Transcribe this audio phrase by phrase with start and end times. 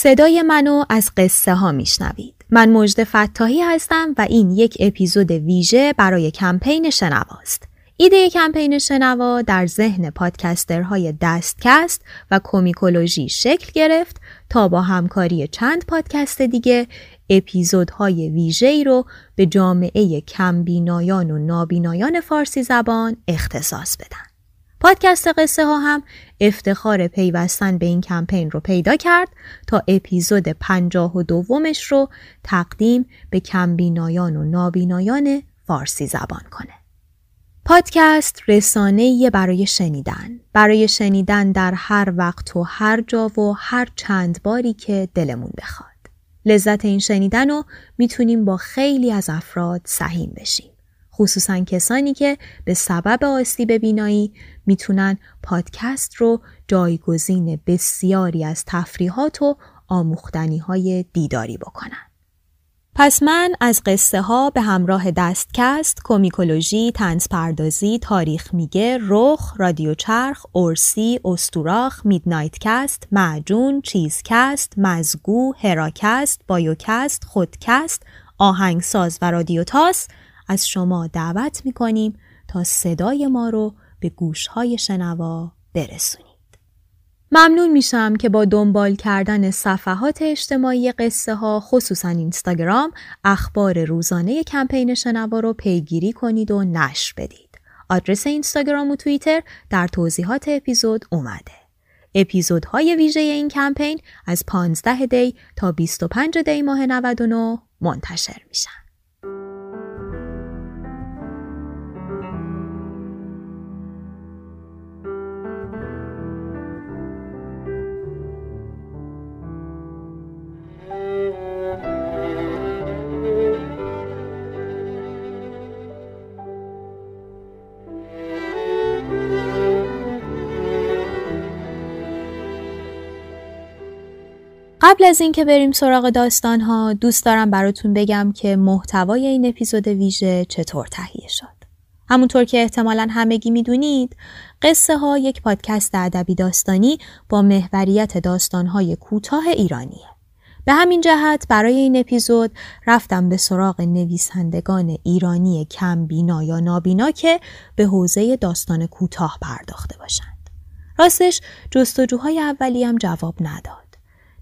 [0.00, 2.34] صدای منو از قصه ها میشنوید.
[2.50, 7.62] من مجد فتاحی هستم و این یک اپیزود ویژه برای کمپین شنواست.
[7.96, 14.16] ایده کمپین شنوا در ذهن پادکسترهای دستکست و کومیکولوژی شکل گرفت
[14.50, 16.86] تا با همکاری چند پادکست دیگه
[17.30, 19.04] اپیزودهای ویژه ای رو
[19.36, 24.27] به جامعه کمبینایان و نابینایان فارسی زبان اختصاص بدن.
[24.80, 26.02] پادکست قصه ها هم
[26.40, 29.28] افتخار پیوستن به این کمپین رو پیدا کرد
[29.66, 32.08] تا اپیزود پنجاه و دومش رو
[32.44, 36.72] تقدیم به کمبینایان و نابینایان فارسی زبان کنه.
[37.64, 40.40] پادکست رسانه برای شنیدن.
[40.52, 45.88] برای شنیدن در هر وقت و هر جا و هر چند باری که دلمون بخواد.
[46.44, 47.64] لذت این شنیدن رو
[47.98, 50.70] می‌تونیم با خیلی از افراد سهیم بشیم.
[51.18, 54.32] خصوصا کسانی که به سبب آسیب بینایی
[54.66, 59.56] می‌تونن پادکست رو جایگزین بسیاری از تفریحات و
[59.88, 62.08] آموختنی های دیداری بکنن.
[62.94, 70.46] پس من از قصه ها به همراه دستکست، کومیکولوژی، طنزپردازی، تاریخ میگه، رخ، رادیو چرخ،
[70.52, 78.02] اورسی، استوراخ، میدنایت کست، معجون، چیزکست، مزگو، هراکست، بایوکست، خودکست،
[78.38, 80.08] آهنگساز و رادیو تاس
[80.48, 86.28] از شما دعوت می‌کنیم تا صدای ما رو به گوشهای شنوا برسونید.
[87.32, 92.92] ممنون میشم که با دنبال کردن صفحات اجتماعی قصه ها خصوصا اینستاگرام
[93.24, 97.48] اخبار روزانه کمپین شنوا رو پیگیری کنید و نشر بدید.
[97.88, 101.52] آدرس اینستاگرام و توییتر در توضیحات اپیزود اومده.
[102.14, 108.87] اپیزودهای ویژه این کمپین از 15 دی تا 25 دی ماه 99 منتشر میشن.
[134.90, 139.88] قبل از اینکه بریم سراغ داستان ها دوست دارم براتون بگم که محتوای این اپیزود
[139.88, 141.64] ویژه چطور تهیه شد.
[142.08, 144.16] همونطور که احتمالا همگی می‌دونید
[144.62, 150.06] قصه ها یک پادکست ادبی داستانی با محوریت داستان های کوتاه ایرانیه.
[150.64, 152.50] به همین جهت برای این اپیزود
[152.86, 157.40] رفتم به سراغ نویسندگان ایرانی کم بینا یا نابینا که
[157.76, 160.50] به حوزه داستان کوتاه پرداخته باشند.
[160.98, 163.87] راستش جستجوهای اولی هم جواب نداد.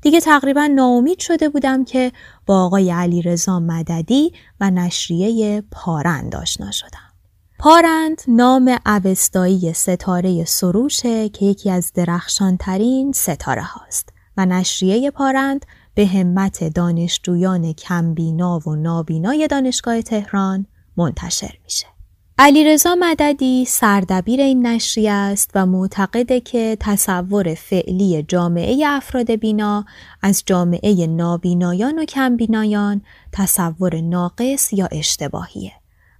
[0.06, 2.12] دیگه تقریبا ناامید شده بودم که
[2.46, 7.12] با آقای علی رضا مددی و نشریه پارند آشنا شدم.
[7.58, 16.06] پارند نام اوستایی ستاره سروشه که یکی از درخشانترین ستاره هاست و نشریه پارند به
[16.06, 20.66] همت دانشجویان کمبینا و نابینای دانشگاه تهران
[20.96, 21.95] منتشر میشه.
[22.38, 29.84] علیرضا مددی سردبیر این نشریه است و معتقده که تصور فعلی جامعه افراد بینا
[30.22, 33.02] از جامعه نابینایان و کمبینایان
[33.32, 35.72] تصور ناقص یا اشتباهیه.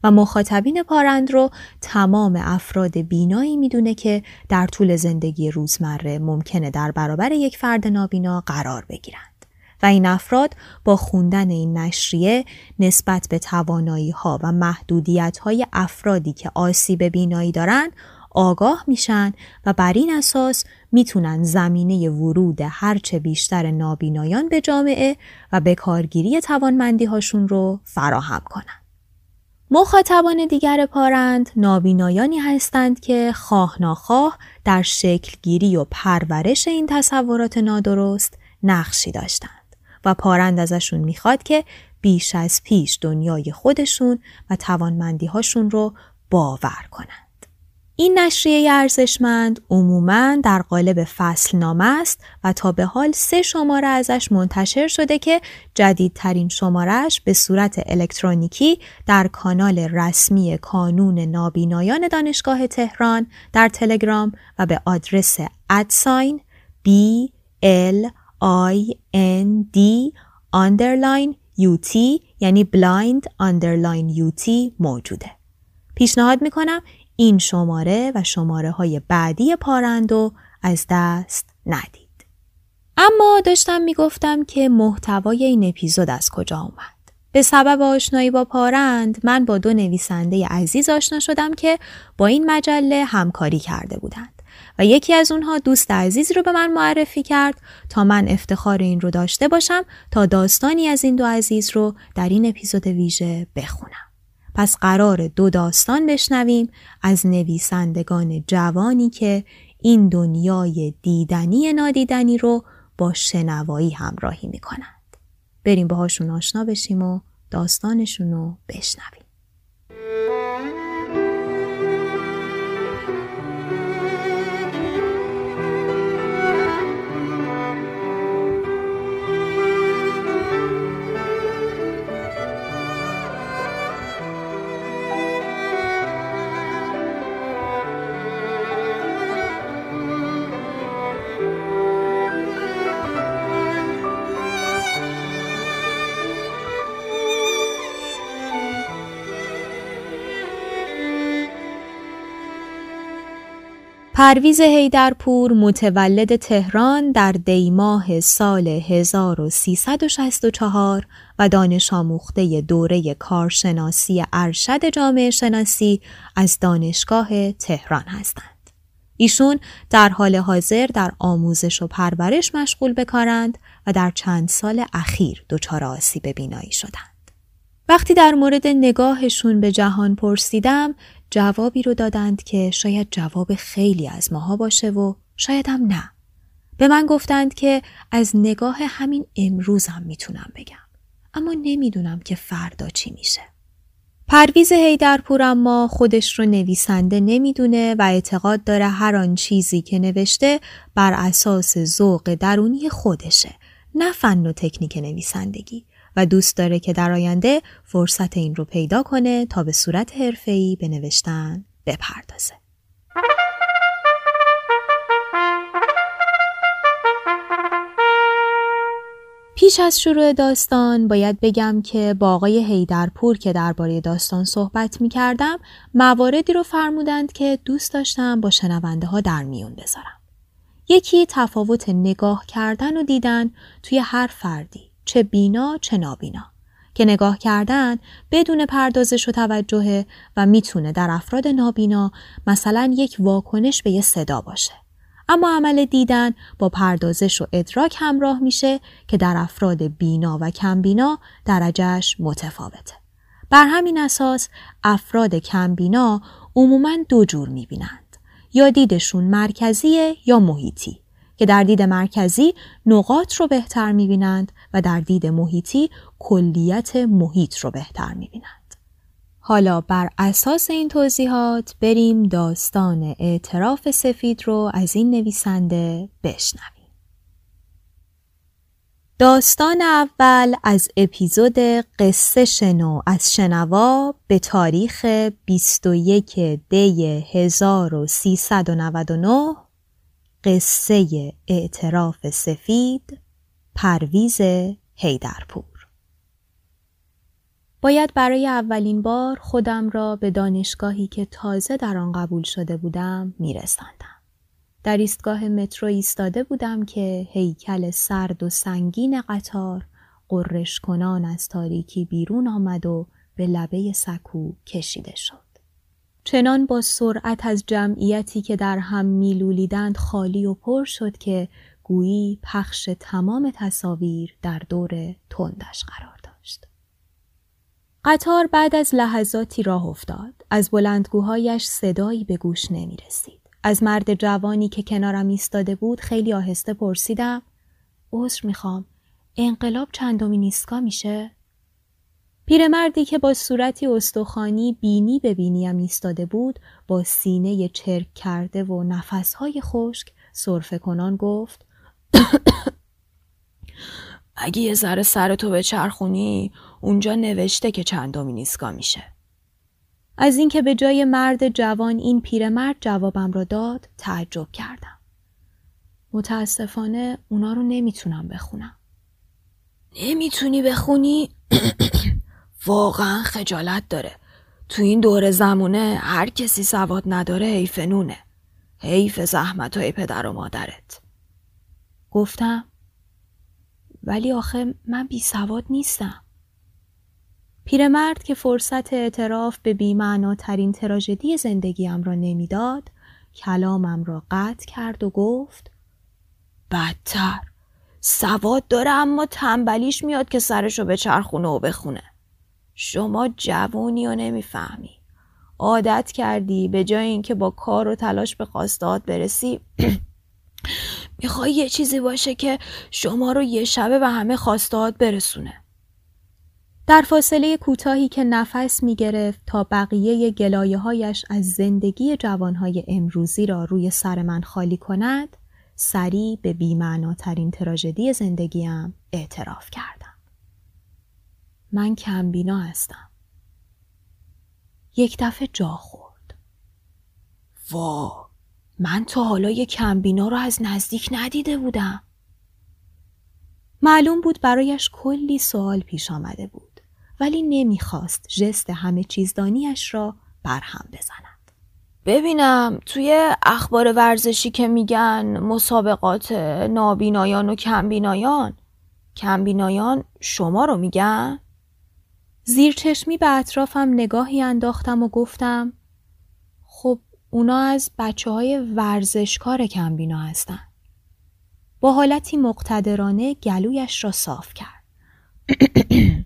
[0.05, 6.91] و مخاطبین پارند رو تمام افراد بینایی می‌دونه که در طول زندگی روزمره ممکنه در
[6.91, 9.36] برابر یک فرد نابینا قرار بگیرند
[9.82, 12.44] و این افراد با خوندن این نشریه
[12.78, 17.90] نسبت به توانایی ها و محدودیت های افرادی که آسیب بینایی دارن
[18.31, 19.32] آگاه میشن
[19.67, 25.17] و بر این اساس می‌تونن زمینه ورود هرچه بیشتر نابینایان به جامعه
[25.52, 28.87] و به کارگیری توانمندی هاشون رو فراهم کنن.
[29.70, 38.38] مخاطبان دیگر پارند نابینایانی هستند که خواه ناخواه در شکلگیری و پرورش این تصورات نادرست
[38.62, 39.66] نقشی داشتند
[40.06, 41.64] و پارند ازشون می‌خواد که
[42.00, 44.19] بیش از پیش دنیای خودشون
[44.50, 45.94] و توانمندی هاشون رو
[46.31, 47.26] باور کنند.
[47.99, 53.87] این نشریه ارزشمند عموماً در قالب فصل نامه است و تا به حال سه شماره
[53.87, 55.41] ازش منتشر شده که
[55.75, 64.67] جدیدترین شمارش به صورت الکترونیکی در کانال رسمی کانون نابینایان دانشگاه تهران در تلگرام و
[64.67, 65.38] به آدرس
[65.70, 66.41] ادساین
[66.88, 66.91] B
[67.62, 68.11] L
[68.43, 69.79] I N D
[70.56, 71.97] underline UT
[72.41, 74.49] یعنی blind underline UT
[74.79, 75.31] موجوده.
[75.94, 76.81] پیشنهاد می‌کنم
[77.17, 82.27] این شماره و شماره های بعدی پارندو از دست ندید.
[82.97, 86.97] اما داشتم می‌گفتم که محتوای این اپیزود از کجا اومد.
[87.32, 91.79] به سبب آشنایی با پارند من با دو نویسنده عزیز آشنا شدم که
[92.19, 94.36] با این مجله همکاری کرده بودند
[94.78, 99.00] و یکی از اونها دوست عزیز رو به من معرفی کرد تا من افتخار این
[99.00, 104.06] رو داشته باشم تا داستانی از این دو عزیز رو در این اپیزود ویژه بخونم.
[104.55, 106.70] پس قرار دو داستان بشنویم
[107.02, 109.44] از نویسندگان جوانی که
[109.81, 112.64] این دنیای دیدنی نادیدنی رو
[112.99, 115.17] با شنوایی همراهی می کنند.
[115.64, 117.20] بریم باهاشون آشنا بشیم و
[117.50, 119.16] داستانشون رو بشنویم.
[154.19, 161.07] پرویز هیدرپور متولد تهران در دیماه سال 1364
[161.39, 166.01] و دانش آموخته دوره کارشناسی ارشد جامعه شناسی
[166.37, 168.71] از دانشگاه تهران هستند.
[169.17, 169.61] ایشون
[169.91, 175.85] در حال حاضر در آموزش و پرورش مشغول بکارند و در چند سال اخیر دچار
[175.85, 177.17] آسیب بینایی شدند.
[177.89, 180.95] وقتی در مورد نگاهشون به جهان پرسیدم
[181.31, 186.11] جوابی رو دادند که شاید جواب خیلی از ماها باشه و شاید هم نه.
[186.78, 187.82] به من گفتند که
[188.12, 190.76] از نگاه همین امروزم می‌تونم بگم.
[191.34, 193.40] اما نمی‌دونم که فردا چی میشه.
[194.28, 200.61] پرویز هیدرپور اما خودش رو نویسنده نمی‌دونه و اعتقاد داره هر آن چیزی که نوشته
[200.94, 203.55] بر اساس ذوق درونی خودشه
[203.94, 205.84] نه فن و تکنیک نویسندگی
[206.17, 210.77] و دوست داره که در آینده فرصت این رو پیدا کنه تا به صورت حرفه‌ای
[210.81, 212.55] به نوشتن بپردازه.
[219.56, 225.08] پیش از شروع داستان باید بگم که با آقای هیدرپور که درباره داستان صحبت می
[225.08, 225.58] کردم
[225.94, 230.20] مواردی رو فرمودند که دوست داشتم با شنونده ها در میون بذارم.
[230.89, 233.51] یکی تفاوت نگاه کردن و دیدن
[233.82, 236.44] توی هر فردی چه بینا چه نابینا
[236.94, 237.96] که نگاه کردن
[238.31, 242.13] بدون پردازش و توجه و می‌تونه در افراد نابینا
[242.46, 244.72] مثلا یک واکنش به یه صدا باشه.
[245.29, 251.19] اما عمل دیدن با پردازش و ادراک همراه میشه که در افراد بینا و کمبینا
[251.44, 252.94] درجهش متفاوته.
[253.51, 254.48] بر همین اساس
[254.84, 256.20] افراد کمبینا
[256.56, 258.17] عموما دو جور می‌بینند.
[258.53, 261.01] یا دیدشون مرکزیه یا محیطی.
[261.36, 262.55] که در دید مرکزی
[262.86, 268.74] نقاط رو بهتر می‌بینند و در دید محیطی کلیت محیط رو بهتر می‌بینند.
[269.38, 276.76] حالا بر اساس این توضیحات بریم داستان اعتراف سفید رو از این نویسنده بشنویم.
[279.19, 281.58] داستان اول از اپیزود
[281.98, 285.05] قصه شنو از شنوا به تاریخ
[285.44, 289.56] 21 دی 1399
[290.46, 293.19] قصه اعتراف سفید
[293.74, 294.41] پرویز
[294.94, 295.88] هیدرپور
[297.82, 303.34] باید برای اولین بار خودم را به دانشگاهی که تازه در آن قبول شده بودم
[303.38, 304.22] میرساندم.
[304.84, 309.86] در ایستگاه مترو ایستاده بودم که هیکل سرد و سنگین قطار
[310.29, 315.45] قررش کنان از تاریکی بیرون آمد و به لبه سکو کشیده شد.
[316.27, 321.49] چنان با سرعت از جمعیتی که در هم میلولیدند خالی و پر شد که
[321.83, 326.67] گویی پخش تمام تصاویر در دور تندش قرار داشت.
[328.05, 330.35] قطار بعد از لحظاتی راه افتاد.
[330.51, 333.41] از بلندگوهایش صدایی به گوش نمی رسید.
[333.63, 337.43] از مرد جوانی که کنارم ایستاده بود خیلی آهسته پرسیدم
[338.13, 338.85] عذر می‌خوام
[339.37, 341.31] انقلاب چندمین ایستگاه میشه؟
[342.46, 348.82] پیرمردی که با صورتی استخوانی بینی به بینیم ایستاده بود با سینه چرک کرده و
[348.82, 351.67] نفسهای خشک صرفه کنان گفت
[354.36, 359.03] اگه یه ذره سرتو به چرخونی اونجا نوشته که چندمین ایستگاه میشه.
[360.19, 364.98] از اینکه به جای مرد جوان این پیرمرد جوابم را داد تعجب کردم.
[366.12, 368.76] متاسفانه اونا رو نمی‌تونم بخونم.
[370.03, 371.29] نمی‌تونی بخونی؟
[372.67, 374.17] واقعا خجالت داره.
[374.69, 378.19] تو این دور زمونه هر کسی سواد نداره حیف نونه.
[378.79, 381.01] حیف زحمت های پدر و مادرت.
[382.11, 382.65] گفتم
[384.03, 386.23] ولی آخه من بی سواد نیستم.
[387.65, 392.91] پیرمرد که فرصت اعتراف به بیمعناترین تراژدی زندگیم را نمی‌داد
[393.35, 395.70] کلامم را قطع کرد و گفت
[396.70, 397.41] بدتر.
[398.01, 402.03] سواد داره اما تنبلیش میاد که سرشو به چرخونه و بخونه.
[402.79, 404.91] شما جوونی و نمی‌فهمی
[405.59, 409.61] عادت کردی به جای اینکه با کار و تلاش به خواستات برسی
[411.23, 412.59] می‌خوای یه چیزی باشه که
[412.91, 415.55] شما رو یه شبه به همه خواستات برسونه
[416.87, 423.47] در فاصله کوتاهی که نفس می گرفت تا بقیه گلایه هایش از زندگی جوانهای امروزی
[423.47, 425.37] را روی سر من خالی کند
[425.77, 430.06] سریع به بیمعناترین تراژدی زندگیم اعتراف کردم.
[431.77, 433.11] من کمبینا هستم.
[434.97, 436.35] یک دفعه جا خورد.
[437.71, 438.27] وا
[438.79, 442.03] من تا حالا یک کمبینا رو از نزدیک ندیده بودم.
[443.83, 446.81] معلوم بود برایش کلی سوال پیش آمده بود
[447.21, 451.53] ولی نمی‌خواست جست همه چیزدانیش را برهم بزند.
[452.06, 456.33] ببینم توی اخبار ورزشی که میگن مسابقات
[456.71, 458.56] نابینایان و کمبینایان
[459.17, 461.41] کمبینایان شما رو میگن؟
[462.48, 465.72] زیر چشمی به اطرافم نگاهی انداختم و گفتم
[466.62, 467.00] خب
[467.31, 470.58] اونا از بچه های ورزشکار کمبینا هستن.
[471.81, 474.84] با حالتی مقتدرانه گلویش را صاف کرد.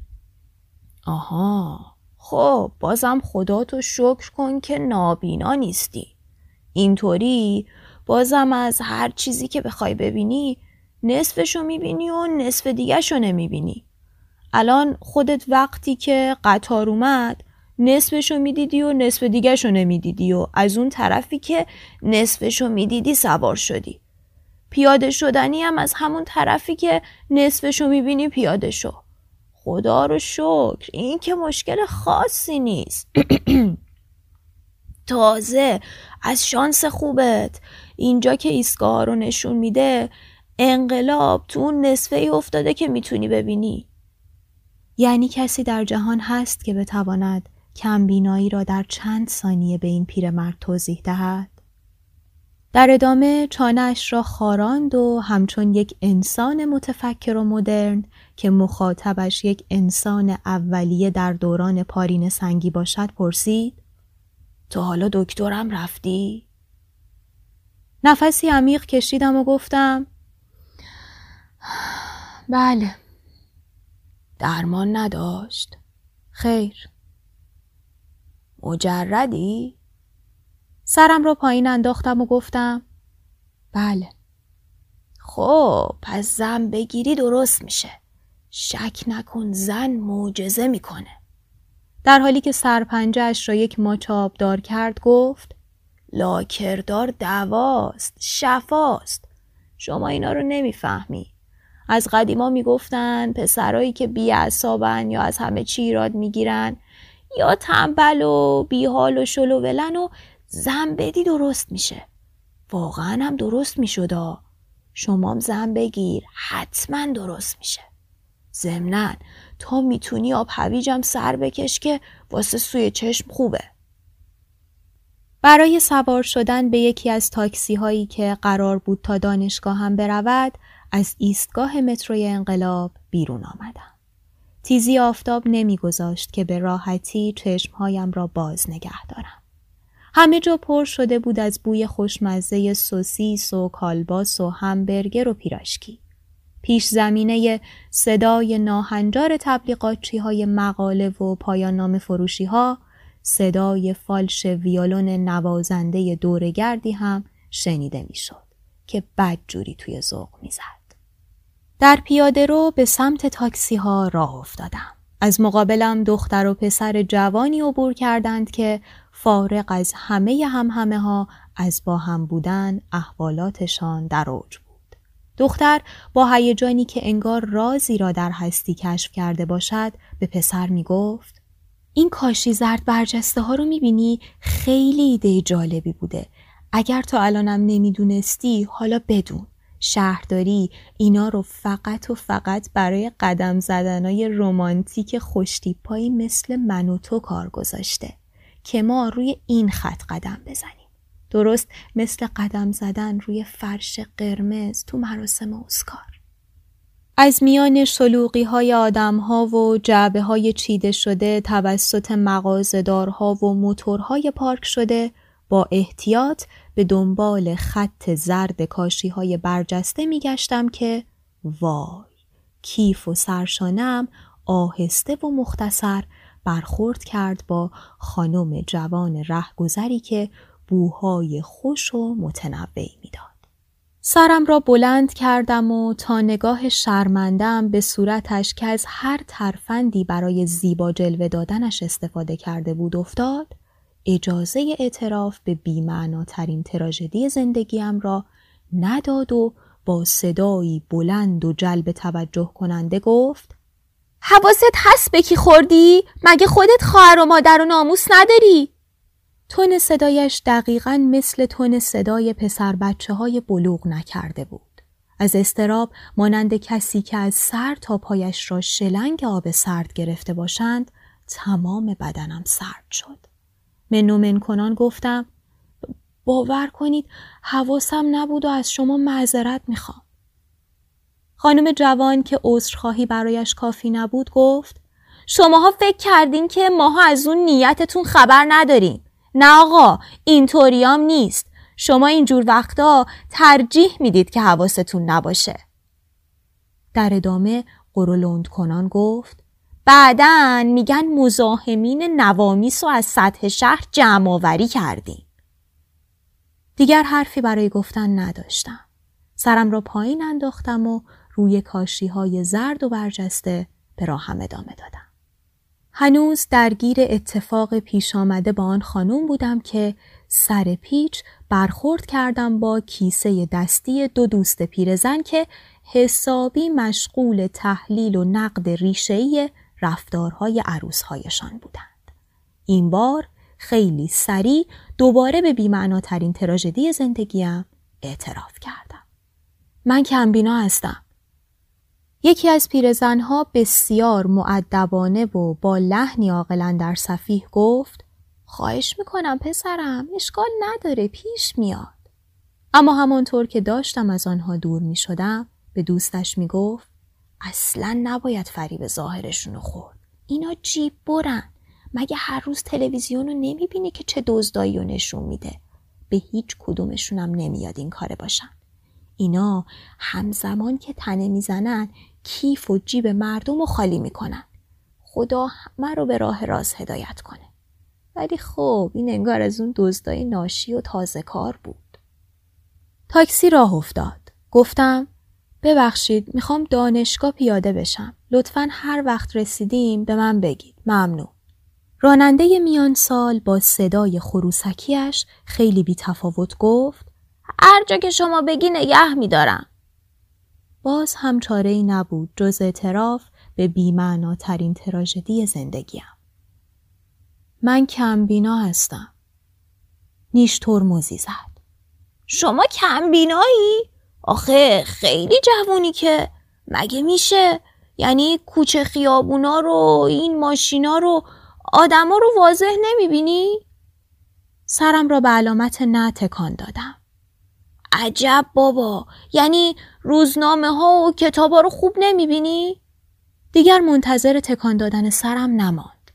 [1.07, 6.17] آها خب بازم خدا تو شکر کن که نابینا نیستی
[6.73, 7.67] اینطوری
[8.07, 10.59] بازم از هر چیزی که بخوای ببینی
[11.03, 13.85] نصفشو می‌بینی و نصف دیگهشو نمی‌بینی
[14.53, 17.43] الان خودت وقتی که قطار اومد
[17.79, 21.67] نصفشو می‌دیدی و نصف دیگهشو نمی‌دیدی و از اون طرفی که
[22.03, 24.01] نصفشو می‌دیدی سوار شدی.
[24.71, 28.93] پیاده شدنی هم از همون طرفی که نصفشو می‌بینی پیاده شو.
[29.53, 33.09] خدا رو شکر این که مشکل خاصی نیست.
[35.07, 35.81] تازه
[36.23, 37.61] از شانس خوبت.
[37.97, 40.11] اینجا که ایستگاه رو نشون میده
[40.59, 43.90] انقلاب تو اون نصفه ای افتاده که می‌تونی ببینی.
[45.01, 50.57] یعنی کسی در جهان هست که بتواند کمبینایی را در چند ثانیه به این پیرمرد
[50.61, 51.51] توضیح دهد
[52.73, 58.05] در ادامه چانهاش را خاراند و همچون یک انسان متفکر و مدرن
[58.37, 63.75] که مخاطبش یک انسان اولیه در دوران پارین سنگی باشد پرسید
[64.71, 66.47] تو حالا دکترم رفتی؟
[68.05, 70.07] نفسی عمیق کشیدم و گفتم
[72.49, 72.95] بله
[74.41, 75.77] درمان نداشت؟
[76.31, 76.77] خیر.
[78.63, 79.79] مجردی؟
[80.85, 82.83] سرم را پایین انداختم و گفتم
[83.73, 84.09] بله.
[85.21, 87.91] خب پس زن بگیری درست میشه.
[88.51, 91.21] شک نکن زن معجزه می‌کنه.
[92.05, 95.57] در حالی که سرپنجهش را یک ماچ آبدار کرد گفت
[96.13, 99.29] لاکردار دواست شفاست.
[99.79, 101.35] شما اینا رو نمی‌فهمی.
[101.93, 106.77] از قدیما می‌گفتن پسرایی که بی یا از همه چی ایراد می‌گیرن
[107.39, 110.09] یا تنبل و بیحال و شل و ولن و
[110.47, 112.03] زن بدی درست میشه.
[112.73, 114.39] واقعا هم درست می‌شد
[114.95, 117.81] شما زن بگیر حتما درست میشه.
[118.55, 119.11] ضمنا
[119.59, 123.61] تا می‌تونی آب هویجم سر بکش که واسه سوی چشم خوبه.
[125.43, 130.53] برای سوار شدن به یکی از تاکسی هایی که قرار بود تا دانشگاه هم برود
[130.93, 133.95] از ایستگاه متروی انقلاب بیرون آمدم.
[134.63, 139.43] تیزی آفتاب نمیگذاشت که به راحتی چشمهایم را باز نگه دارم.
[140.15, 145.99] همه جا پر شده بود از بوی خوشمزه سوسیس و کالباس و همبرگر و پیراشکی.
[146.63, 152.79] پیش زمینه صدای ناهنجار تبلیغاتچی های مقاله و پایان نام فروشی ها
[153.23, 158.43] صدای فالش ویولون نوازنده دورگردی هم شنیده می‌شد
[158.87, 160.80] که بدجوری توی ذوق می‌زد.
[161.81, 164.93] در پیاده رو به سمت تاکسی ها راه افتادم.
[165.21, 168.81] از مقابلم دختر و پسر جوانی عبور کردند که
[169.13, 174.97] فارغ از همه هم همه ها از با هم بودن احوالاتشان در اوج بود.
[175.37, 175.81] دختر
[176.15, 181.43] با هیجانی که انگار رازی را در هستی کشف کرده باشد به پسر می گفت
[181.93, 186.27] این کاشی زرد برجسته ها رو می‌بینی خیلی ایده جالبی بوده.
[186.73, 189.47] اگر تا الانم نمی‌دونستی حالا بدون.
[189.81, 197.21] شهرداری اینا رو فقط و فقط برای قدم زدنای رومانتیک خوشتیپایی مثل من و تو
[197.21, 198.13] کار گذاشته
[198.65, 200.75] که ما روی این خط قدم بزنیم.
[201.31, 206.21] درست مثل قدم زدن روی فرش قرمز تو مراسم اسکار.
[207.17, 214.33] از میان شلوقی های آدم ها و جعبه های چیده شده توسط مغازدارها و موتورهای
[214.37, 215.11] پارک شده
[215.49, 221.05] با احتیاط به دنبال خط زرد کاشی های برجسته می گشتم که
[221.45, 222.05] وای
[222.63, 224.09] کیف و سرشانم
[224.47, 226.05] آهسته و مختصر
[226.45, 230.31] برخورد کرد با خانم جوان رهگذری که
[230.69, 233.31] بوهای خوش و متنوعی می‌داد.
[234.01, 240.47] سرم را بلند کردم و تا نگاه شرمندم به صورتش که از هر ترفندی برای
[240.47, 243.47] زیبا جلوه دادنش استفاده کرده بود افتاد
[244.07, 248.25] اجازه اعتراف به بیمعناترین تراژدی زندگیم را
[248.73, 253.57] نداد و با صدایی بلند و جلب توجه کننده گفت
[254.21, 258.73] حواست هست به کی خوردی؟ مگه خودت خواهر و مادر و ناموس نداری؟
[259.49, 264.61] تون صدایش دقیقا مثل تون صدای پسر بچه های بلوغ نکرده بود.
[265.19, 270.91] از استراب مانند کسی که از سر تا پایش را شلنگ آب سرد گرفته باشند
[271.27, 273.30] تمام بدنم سرد شد.
[273.91, 275.27] منومن کنان گفتم
[276.25, 277.09] باور کنید
[277.43, 280.03] حواسم نبود و از شما معذرت می‌خوام.
[281.37, 284.81] خانم جوان که عذرخواهی برایش کافی نبود گفت
[285.27, 289.05] شماها فکر کردین که ماها از اون نیتتون خبر نداریم.
[289.35, 295.57] نه آقا اینطوریام نیست شما اینجور وقتا ترجیح می‌دید که حواستون نباشه
[296.95, 299.40] در ادامه قرولند کنان گفت
[299.85, 305.27] بعدا میگن مزاحمین نوامیس و از سطح شهر جمع آوری کردیم.
[306.77, 308.81] دیگر حرفی برای گفتن نداشتم.
[309.35, 311.01] سرم را پایین انداختم و
[311.35, 313.67] روی کاشی های زرد و برجسته
[313.97, 315.11] به راهم ادامه دادم.
[315.93, 319.95] هنوز درگیر اتفاق پیش آمده با آن خانم بودم که
[320.29, 325.47] سر پیچ برخورد کردم با کیسه دستی دو دوست پیرزن که
[325.93, 329.51] حسابی مشغول تحلیل و نقد ریشه‌ای
[329.83, 332.11] رفتارهای عروسهایشان بودند.
[332.65, 334.67] این بار خیلی سریع
[334.99, 337.65] دوباره به بیمعناترین تراژدی زندگیم
[338.03, 339.03] اعتراف کردم.
[339.85, 341.03] من کمبینا هستم.
[342.23, 348.05] یکی از پیرزنها بسیار معدبانه و با لحنی عاقلا در صفیح گفت
[348.45, 352.01] خواهش می‌کنم پسرم اشکال نداره پیش میاد
[352.75, 356.90] اما همانطور که داشتم از آنها دور می شدم به دوستش می گفت
[357.41, 359.99] اصلا نباید فریب ظاهرشونو خورد.
[360.27, 361.43] اینا جیب برن.
[361.95, 365.61] مگه هر روز تلویزیون رو نمی بینی که چه دزدایی و نشون میده؟
[366.09, 368.51] به هیچ کدومشونم نمیاد این کاره باشن.
[369.17, 369.65] اینا
[369.99, 371.89] همزمان که تنه می‌زنن
[372.23, 374.45] کیف و جیب مردم رو خالی می‌کنن.
[375.03, 377.49] خدا همه رو به راه راست هدایت کنه.
[378.17, 381.99] ولی خب این انگار از اون دزدای ناشی و تازه کار بود.
[383.09, 384.33] تاکسی راه افتاد.
[384.51, 385.09] گفتم
[385.63, 391.29] ببخشید می‌خوام دانشگاه پیاده بشم لطفا هر وقت رسیدیم به من بگید ممنون
[392.01, 397.07] راننده میان سال با صدای خروسکیش خیلی بی تفاوت گفت
[397.63, 399.67] هر جا که شما بگی نگه میدارم
[400.83, 403.23] باز هم چاره ای نبود جز اعتراف
[403.55, 406.03] به بیمعناترین تراژدی زندگیم.
[407.63, 409.15] من کمبینا هستم.
[410.35, 411.61] نیش ترمزی زد.
[412.27, 413.91] شما کمبینایی؟
[414.23, 416.29] آخه خیلی جوونی که
[416.69, 417.61] مگه میشه؟
[417.97, 421.23] یعنی کوچه خیابونا رو این ماشینا رو
[421.73, 423.61] آدما رو واضح نمی‌بینی؟
[424.67, 426.95] سرم را به علامت نه تکان دادم.
[427.93, 432.81] عجب بابا یعنی روزنامه ها و کتاب ها رو خوب نمی‌بینی؟
[433.53, 436.11] دیگر منتظر تکان دادن سرم نماند.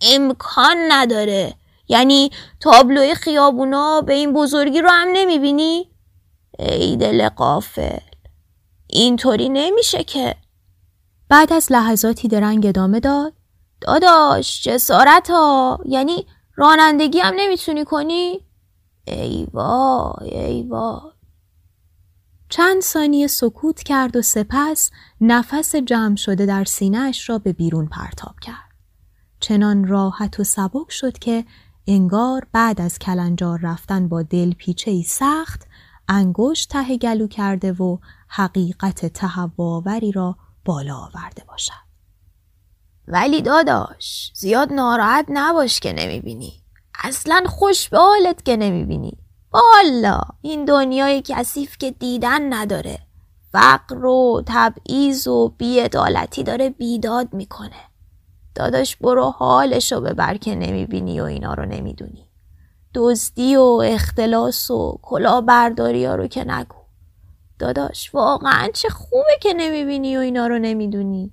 [0.00, 1.54] امکان نداره
[1.88, 5.93] یعنی تابلوی خیابونا به این بزرگی رو هم نمی‌بینی؟
[6.58, 7.98] ای دل قافل
[8.86, 10.36] اینطوری نمیشه که.
[11.28, 13.32] بعد از لحظاتی درنگ ادامه داد.
[13.80, 18.40] داداش جسارت ها یعنی رانندگی هم نمی‌تونی کنی؟
[19.06, 21.00] ای وای ای وای.
[22.48, 24.90] چند ثانیه سکوت کرد و سپس
[25.20, 28.74] نفس جمع شده در سینهاش را به بیرون پرتاب کرد.
[29.40, 31.44] چنان راحت و سبک شد که
[31.86, 35.66] انگار بعد از کلنجار رفتن با دل پیچه سخت
[36.08, 41.84] انگشت ته گلو کرده و حقیقت تهواوری را بالا آورده باشد.
[43.08, 46.52] ولی داداش زیاد ناراحت نباش که نمی‌بینی.
[47.04, 49.18] اصلا خوش به حالت که نمی‌بینی.
[49.52, 52.98] والا این دنیای کثیف که دیدن نداره.
[53.52, 57.80] فقر و تبعیض و بیعدالتی داره بیداد می‌کنه.
[58.54, 62.23] داداش برو حالشو ببر که نمی‌بینی و اینا رو نمی‌دونی.
[62.94, 66.76] دزدی و اختلاس و کلاهبرداری ها رو که نگو.
[67.58, 71.32] داداش واقعا چه خوبه که نمی‌بینی و اینا رو نمی‌دونی.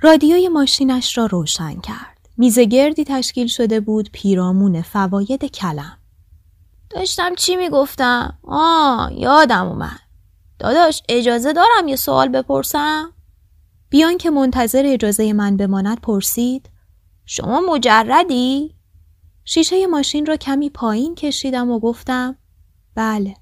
[0.00, 2.28] رادیوی ماشینش را روشن کرد.
[2.36, 5.98] میز گردی تشکیل شده بود پیرامون فواید کلم.
[6.90, 10.00] داشتم چی می‌گفتم؟ آه یادم اومد.
[10.58, 13.12] داداش اجازه دارم یه سوال بپرسم؟
[13.90, 16.70] بیان که منتظر اجازه من بماند پرسید
[17.24, 18.75] شما مجردی؟
[19.48, 22.36] شیشه ماشین را کمی پایین کشیدم و گفتم
[22.94, 23.34] بله.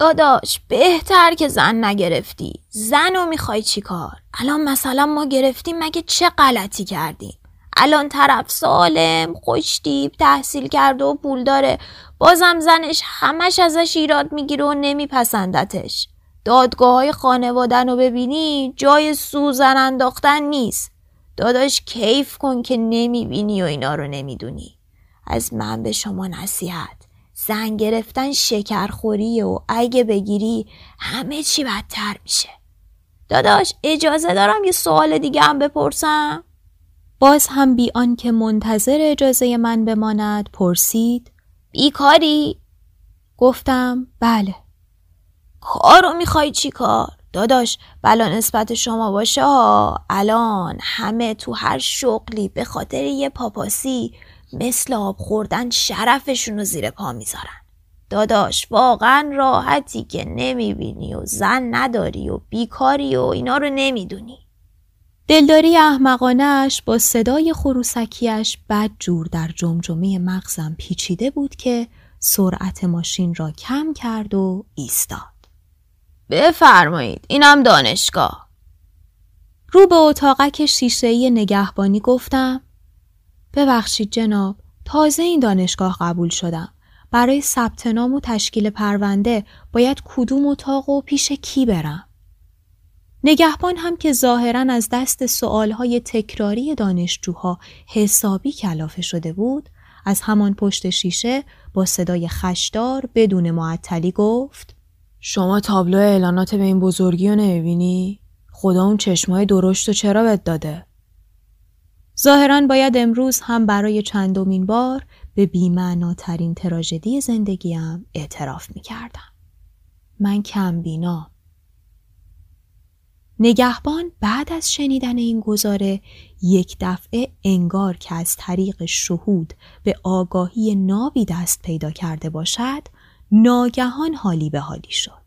[0.00, 2.60] داداش بهتر که زن نگرفتی.
[2.68, 7.38] زن رو می‌خوای چی کار؟ الان مثلا ما گرفتیم مگه چه غلطی کردیم؟
[7.76, 11.78] الان طرف سالم خوشتیب تحصیل کرده و پول داره.
[12.18, 16.08] بازم زنش همش ازش ایراد می‌گیره و نمیپسندتش.
[16.44, 20.92] دادگاه های خانوادن رو ببینی جای سوزن انداختن نیست.
[21.36, 24.73] داداش کیف کن که نمی‌بینی و اینا رو نمی‌دونی.
[25.26, 26.96] از من به شما نصیحت.
[27.34, 30.66] زن گرفتن شکرخوریه و اگه بگیری
[30.98, 32.48] همه چی بدتر میشه.
[33.28, 36.44] داداش اجازه دارم یه سوال دیگه هم بپرسم؟
[37.18, 41.32] باز هم بی که منتظر اجازه من بماند پرسید.
[41.70, 42.60] بیکاری؟
[43.36, 44.54] گفتم بله.
[45.60, 49.98] کارو می‌خوای چی کار؟ داداش بلا نسبت شما باشه ها.
[50.10, 54.12] الان همه تو هر شغلی به خاطر یه پاپاسی
[54.60, 57.64] مثل آب خوردن شرفشون رو زیر پا می‌ذارن.
[58.10, 64.38] داداش واقعا راحتی که نمی‌بینی و زن نداری و بیکاری و اینا رو نمی‌دونی.
[65.28, 71.88] دلداری احمقانش با صدای خروسکیش بد جور در جمجمه مغزم پیچیده بود که
[72.18, 75.20] سرعت ماشین را کم کرد و ایستاد.
[76.30, 78.48] بفرمایید اینم دانشگاه.
[79.72, 82.60] رو به اتاقک شیشهای نگهبانی گفتم
[83.56, 86.68] ببخشید جناب تازه این دانشگاه قبول شدم
[87.10, 92.04] برای ثبت نام و تشکیل پرونده باید کدوم اتاق و پیش کی برم
[93.24, 99.68] نگهبان هم که ظاهرا از دست سوالهای تکراری دانشجوها حسابی کلافه شده بود
[100.04, 104.76] از همان پشت شیشه با صدای خشدار بدون معطلی گفت
[105.20, 108.20] شما تابلو اعلانات به این بزرگی رو نمی‌بینی؟
[108.52, 110.86] خدا اون چشمای درشت و چرا بد داده؟
[112.20, 119.32] ظاهرا باید امروز هم برای چندمین بار به بیمعناترین تراژدی زندگیم اعتراف می‌کردم.
[120.20, 121.30] من کم بینا.
[123.38, 126.00] نگهبان بعد از شنیدن این گزاره
[126.42, 132.82] یک دفعه انگار که از طریق شهود به آگاهی نابی دست پیدا کرده باشد
[133.32, 135.24] ناگهان حالی به حالی شد.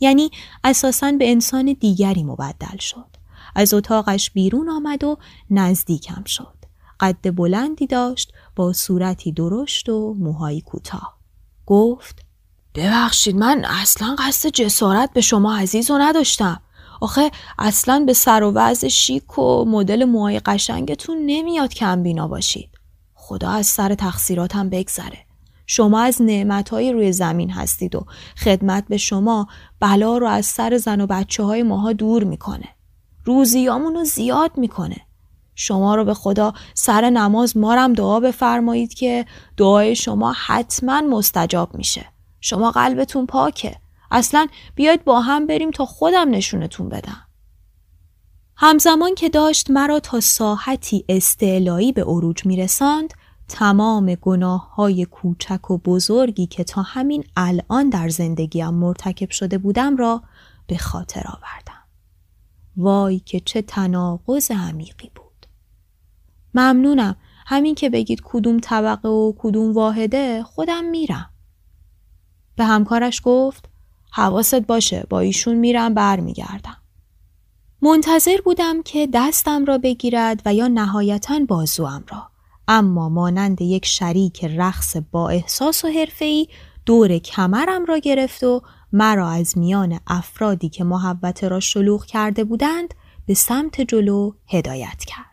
[0.00, 0.30] یعنی
[0.64, 3.17] اساساً به انسان دیگری مبدل شد.
[3.54, 5.16] از اتاقش بیرون آمد و
[5.50, 6.54] نزدیکم شد.
[7.00, 11.18] قد بلندی داشت با صورتی درشت و موهایی کوتاه.
[11.66, 12.22] گفت
[12.74, 16.60] ببخشید من اصلا قصد جسارت به شما عزیز و نداشتم.
[17.00, 22.70] آخه اصلا به سر و وضع شیک و مدل موهای قشنگتون نمیاد کم بینا باشید.
[23.14, 25.18] خدا از سر تقصیراتم بگذره.
[25.66, 28.06] شما از نعمتهای روی زمین هستید و
[28.36, 29.48] خدمت به شما
[29.80, 32.68] بلا رو از سر زن و بچه های ماها دور می‌کنه.
[33.28, 34.96] روزیامون رو زیاد می‌کنه.
[35.54, 42.06] شما رو به خدا سر نماز مارم دعا بفرمایید که دعای شما حتما مستجاب میشه.
[42.40, 43.76] شما قلبتون پاکه.
[44.10, 47.26] اصلا بیاید با هم بریم تا خودم نشونتون بدم.
[48.56, 53.14] همزمان که داشت مرا تا ساحتی استعلایی به عروج می رساند
[53.48, 59.96] تمام گناه های کوچک و بزرگی که تا همین الان در زندگیم مرتکب شده بودم
[59.96, 60.22] را
[60.66, 61.67] به خاطر آوردم.
[62.78, 65.46] وای که چه تناقض عمیقی بود.
[66.54, 71.30] ممنونم همین که بگید کدوم طبقه و کدوم واحده خودم میرم.
[72.56, 73.68] به همکارش گفت
[74.12, 76.76] حواست باشه با ایشون میرم برمیگردم.
[77.82, 82.30] منتظر بودم که دستم را بگیرد و یا نهایتا بازوام را.
[82.68, 86.48] اما مانند یک شریک رقص با احساس و حرفه‌ای
[86.86, 92.94] دور کمرم را گرفت و مرا از میان افرادی که محوته را شلوغ کرده بودند
[93.26, 95.28] به سمت جلو هدایت کرد.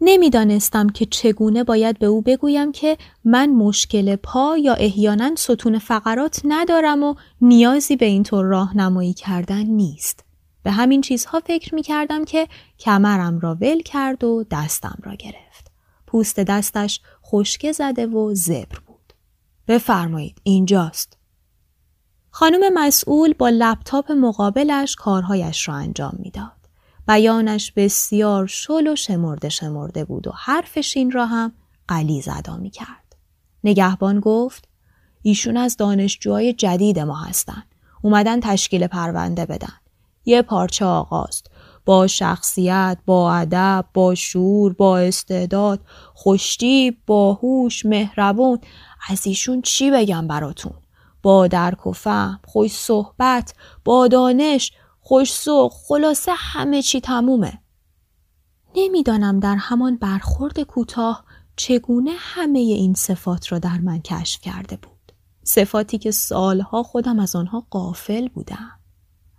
[0.00, 6.40] نمی‌دانستم که چگونه باید به او بگویم که من مشکل پا یا احیانا ستون فقرات
[6.44, 10.24] ندارم و نیازی به اینطور راهنمایی کردن نیست.
[10.62, 15.70] به همین چیزها فکر می کردم که کمرم را ول کرد و دستم را گرفت.
[16.06, 19.12] پوست دستش خشکه زده و زبر بود.
[19.68, 21.21] بفرمایید اینجاست.
[22.34, 26.52] خانم مسئول با لپتاپ مقابلش کارهایش را انجام می‌داد.
[27.08, 31.52] بیانش بسیار شل و شمرده شمرده بود و حرفشین را هم
[31.88, 33.16] قلیز ادا می کرد.
[33.64, 34.68] نگهبان گفت
[35.22, 37.62] ایشون از دانشجوهای جدید ما هستن.
[38.02, 39.74] اومدن تشکیل پرونده بدن.
[40.24, 41.50] یه پارچه آقاست.
[41.84, 45.80] با شخصیت، با ادب، با شور، با استعداد،
[46.14, 48.58] خوشتیب، باهوش، مهربون
[49.08, 50.72] از ایشون چی بگم براتون؟
[51.22, 53.54] با درک و فهم، خوش صحبت،
[53.84, 57.58] با دانش، خوشسوق خلاصه همه چی تمومه.
[58.74, 61.24] نمی‌دانم در همان برخورد کوتاه
[61.56, 65.12] چگونه همه این صفات را در من کشف کرده بود.
[65.44, 68.70] صفاتی که سالها خودم از آنها قافل بودم.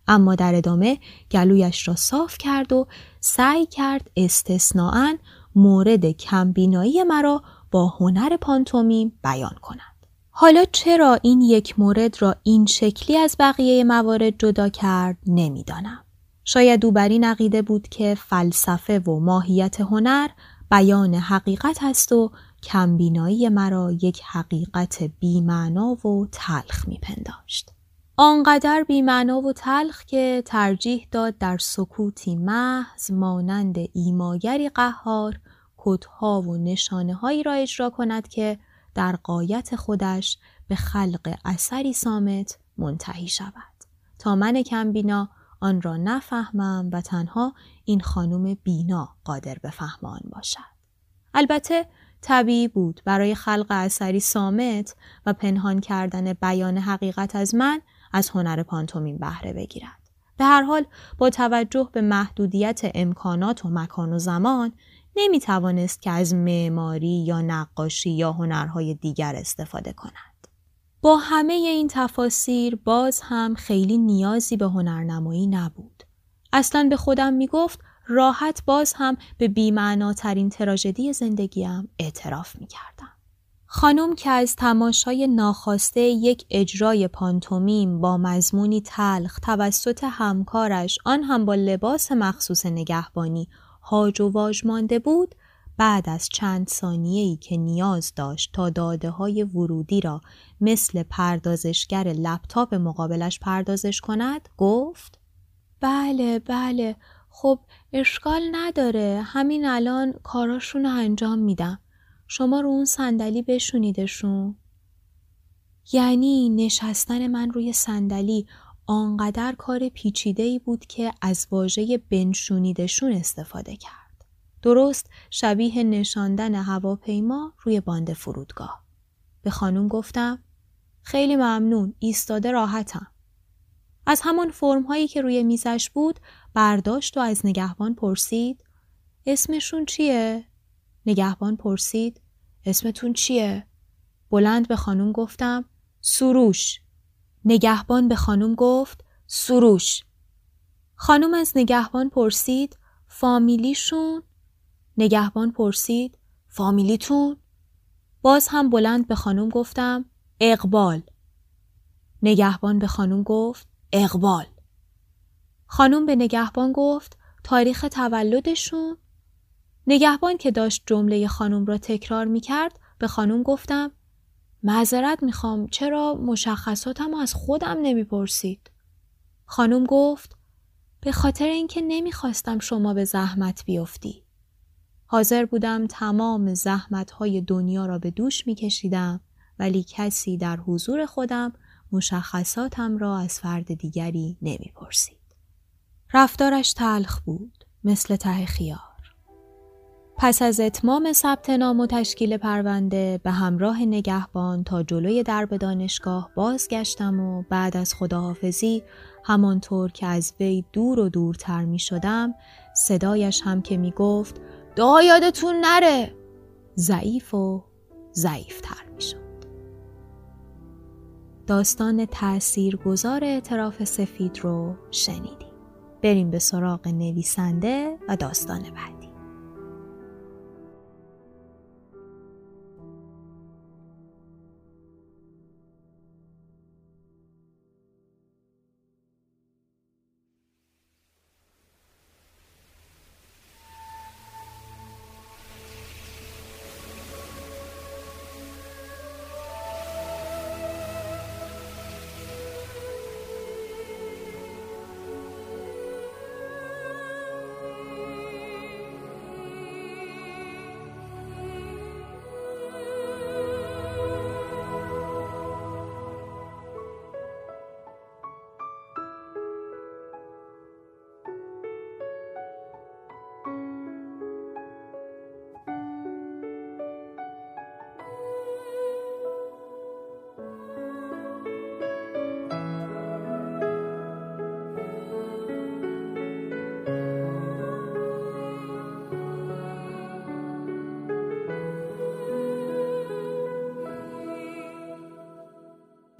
[0.07, 0.99] اما در ادامه
[1.31, 2.87] گلویش را صاف کرد و
[3.19, 5.17] سعی کرد استثناعا
[5.55, 9.92] مورد کمبینایی مرا با هنر پانتومیم بیان کند.
[10.35, 16.03] حالا چرا این یک مورد را این شکلی از بقیه موارد جدا کرد نمی‌دانم.
[16.45, 20.27] شاید او بر این عقیده بود که فلسفه و ماهیت هنر
[20.71, 22.31] بیان حقیقت است و
[22.63, 27.71] کمبینایی مرا یک حقیقت بیمعنا و تلخ میپنداشت.
[28.17, 35.39] آنقدر بیمعنا و تلخ که ترجیح داد در سکوتی محض مانند ایماگری قهار
[35.77, 38.59] کدها و نشانه هایی را اجرا کند که
[38.95, 43.53] در قایت خودش به خلق اثری سامت منتهی شود.
[44.19, 45.29] تا من کمبینا
[45.59, 47.53] آن را نفهمم و تنها
[47.85, 50.73] این خانم بینا قادر به فهم آن باشد.
[51.33, 51.85] البته
[52.21, 57.81] طبیعی بود برای خلق اثری سامت و پنهان کردن بیان حقیقت از من
[58.13, 59.99] از هنر پانتومین بهره بگیرد.
[60.37, 60.85] به هر حال
[61.17, 64.73] با توجه به محدودیت امکانات و مکان و زمان
[65.15, 70.47] نمی توانست که از معماری یا نقاشی یا هنرهای دیگر استفاده کند.
[71.01, 76.03] با همه این تفاسیر باز هم خیلی نیازی به هنرنمایی نبود.
[76.53, 83.09] اصلا به خودم می گفت راحت باز هم به بیمعناترین تراژدی زندگیم اعتراف می کردم.
[83.65, 91.45] خانم که از تماشای ناخواسته یک اجرای پانتومیم با مضمونی تلخ توسط همکارش آن هم
[91.45, 93.47] با لباس مخصوص نگهبانی
[93.83, 95.35] هاج و واج مانده بود
[95.77, 100.21] بعد از چند ثانیه‌ای که نیاز داشت تا داده های ورودی را
[100.61, 105.19] مثل پردازشگر لپتاپ مقابلش پردازش کند گفت
[105.81, 106.95] بله بله
[107.29, 107.59] خب
[107.93, 111.79] اشکال نداره همین الان کاراشون رو انجام میدم.
[112.27, 114.55] شما رو اون صندلی بشونیدشون.
[115.91, 118.47] یعنی نشستن من روی صندلی
[118.85, 124.25] آنقدر کار پیچیده ای بود که از واژه بنشونیدشون استفاده کرد.
[124.61, 128.83] درست شبیه نشاندن هواپیما روی باند فرودگاه.
[129.41, 130.43] به خانم گفتم
[131.01, 133.07] خیلی ممنون ایستاده راحتم.
[134.05, 136.19] از همان فرم هایی که روی میزش بود
[136.53, 138.63] برداشت و از نگهبان پرسید
[139.25, 140.45] اسمشون چیه؟
[141.05, 142.21] نگهبان پرسید
[142.65, 143.67] اسمتون چیه؟
[144.29, 145.65] بلند به خانم گفتم
[146.01, 146.79] سروش
[147.45, 150.03] نگهبان به خانم گفت سروش
[150.95, 152.77] خانم از نگهبان پرسید
[153.07, 154.23] فامیلیشون؟
[154.97, 156.17] نگهبان پرسید
[156.49, 157.37] فامیلیتون؟
[158.21, 160.05] باز هم بلند به خانم گفتم
[160.39, 161.01] اقبال
[162.21, 164.45] نگهبان به خانم گفت اقبال
[165.65, 168.97] خانم به نگهبان گفت تاریخ تولدشون؟
[169.87, 173.91] نگهبان که داشت جمله خانم را تکرار می کرد به خانم گفتم
[174.63, 178.71] معذرت می‌خوام چرا مشخصاتم از خودم نمی‌پرسید؟
[179.45, 180.35] خانم گفت
[181.01, 184.23] به خاطر اینکه نمی‌خواستم شما به زحمت بیفتی.
[185.05, 189.21] حاضر بودم تمام زحمت های دنیا را به دوش میکشیدم
[189.59, 191.53] ولی کسی در حضور خودم
[191.91, 195.17] مشخصاتم را از فرد دیگری نمی‌پرسید.
[196.13, 198.92] رفتارش تلخ بود مثل ته خیار.
[200.17, 206.29] پس از اتمام ثبت نام و تشکیل پرونده به همراه نگهبان تا جلوی درب دانشگاه
[206.35, 208.83] بازگشتم و بعد از خداحافظی
[209.23, 212.33] همانطور که از وی دور و دورتر می شدم
[212.75, 214.41] صدایش هم که می گفت
[214.75, 216.15] دا یادتون نره
[216.77, 217.63] ضعیف و
[218.13, 219.23] ضعیفتر می شد.
[221.47, 225.53] داستان تأثیر گذار اعتراف سفید رو شنیدیم.
[226.03, 228.92] بریم به سراغ نویسنده و داستان بعدی.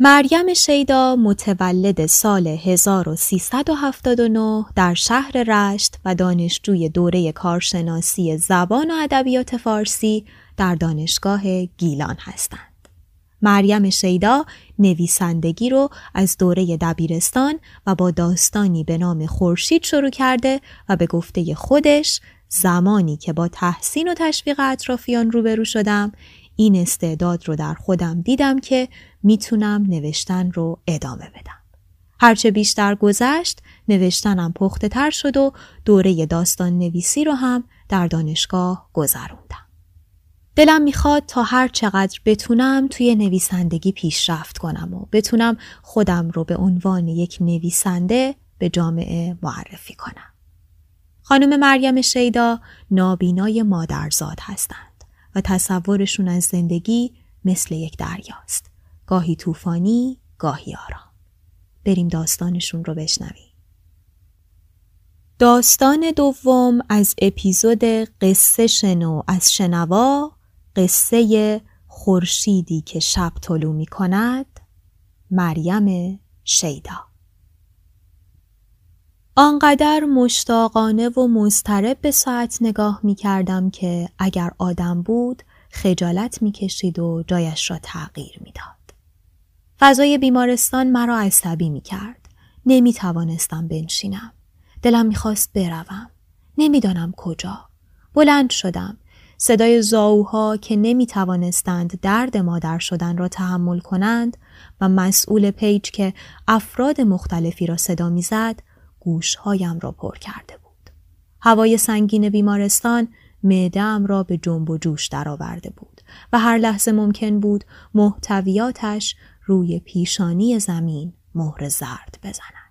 [0.06, 9.58] مریم شیدا متولد سال 1379 در شهر رشت و دانشجوی دوره کارشناسی زبان و ادبیات
[9.58, 10.26] فارسی
[10.58, 12.88] در دانشگاه گیلان هستند.
[13.42, 14.46] مریم شیدا
[14.80, 21.06] نویسندگی رو از دوره دبیرستان و با داستانی به نام خورشید شروع کرده و به
[21.06, 26.12] گفته خودش زمانی که با تحسین و تشویق اطرافیان روبرو شدم
[26.56, 28.88] این استعداد رو در خودم دیدم که
[29.24, 31.64] می‌تونم نوشتن رو ادامه بدم.
[32.20, 35.52] هرچه بیشتر گذشت نوشتنم پخته تر شد و
[35.86, 39.68] دوره داستان نویسی رو هم در دانشگاه گذروندم.
[40.56, 46.56] دلم می‌خواد تا هر چقدر بتونم توی نویسندگی پیشرفت کنم و بتونم خودم رو به
[46.56, 50.34] عنوان یک نویسنده به جامعه معرفی کنم.
[51.22, 52.60] خانم مریم شیدا
[52.92, 55.04] نابینای مادرزاد هستند
[55.36, 57.14] و تصورشون از زندگی
[57.46, 58.73] مثل یک دریاست.
[59.08, 61.10] گاهی طوفانی، گاهی آرام.
[61.86, 63.54] بریم داستانشون رو بشنویم.
[65.39, 67.84] داستان دوم از اپیزود
[68.22, 70.32] قصه شنو از شنوا
[70.76, 74.46] قصه خورشیدی که شب طلو می کند
[75.32, 77.06] مریم شیدا
[79.36, 86.52] آنقدر مشتاقانه و مضطرب به ساعت نگاه می کردم که اگر آدم بود خجالت می
[86.52, 88.83] کشید و جایش را تغییر می داد.
[89.86, 92.30] فضای بیمارستان مرا عصبی می کرد.
[92.65, 94.32] نمی توانستم بنشینم.
[94.82, 96.10] دلم می‌خواست بروم.
[96.58, 97.60] نمی‌دانم کجا.
[98.13, 98.98] بلند شدم.
[99.38, 104.38] صدای زاوها که نمی توانستند درد مادر شدن را تحمل کنند
[104.82, 106.13] و مسئول پیج که
[106.48, 108.60] افراد مختلفی را صدا می‌زد
[109.00, 110.89] گوشهایم را پر کرده بود.
[111.41, 113.08] هوای سنگین بیمارستان
[113.43, 116.02] معدهام را به جنب و جوش درآورده بود
[116.34, 122.63] و هر لحظه ممکن بود محتویاتش روی پیشانی زمین مهر زرد بزند.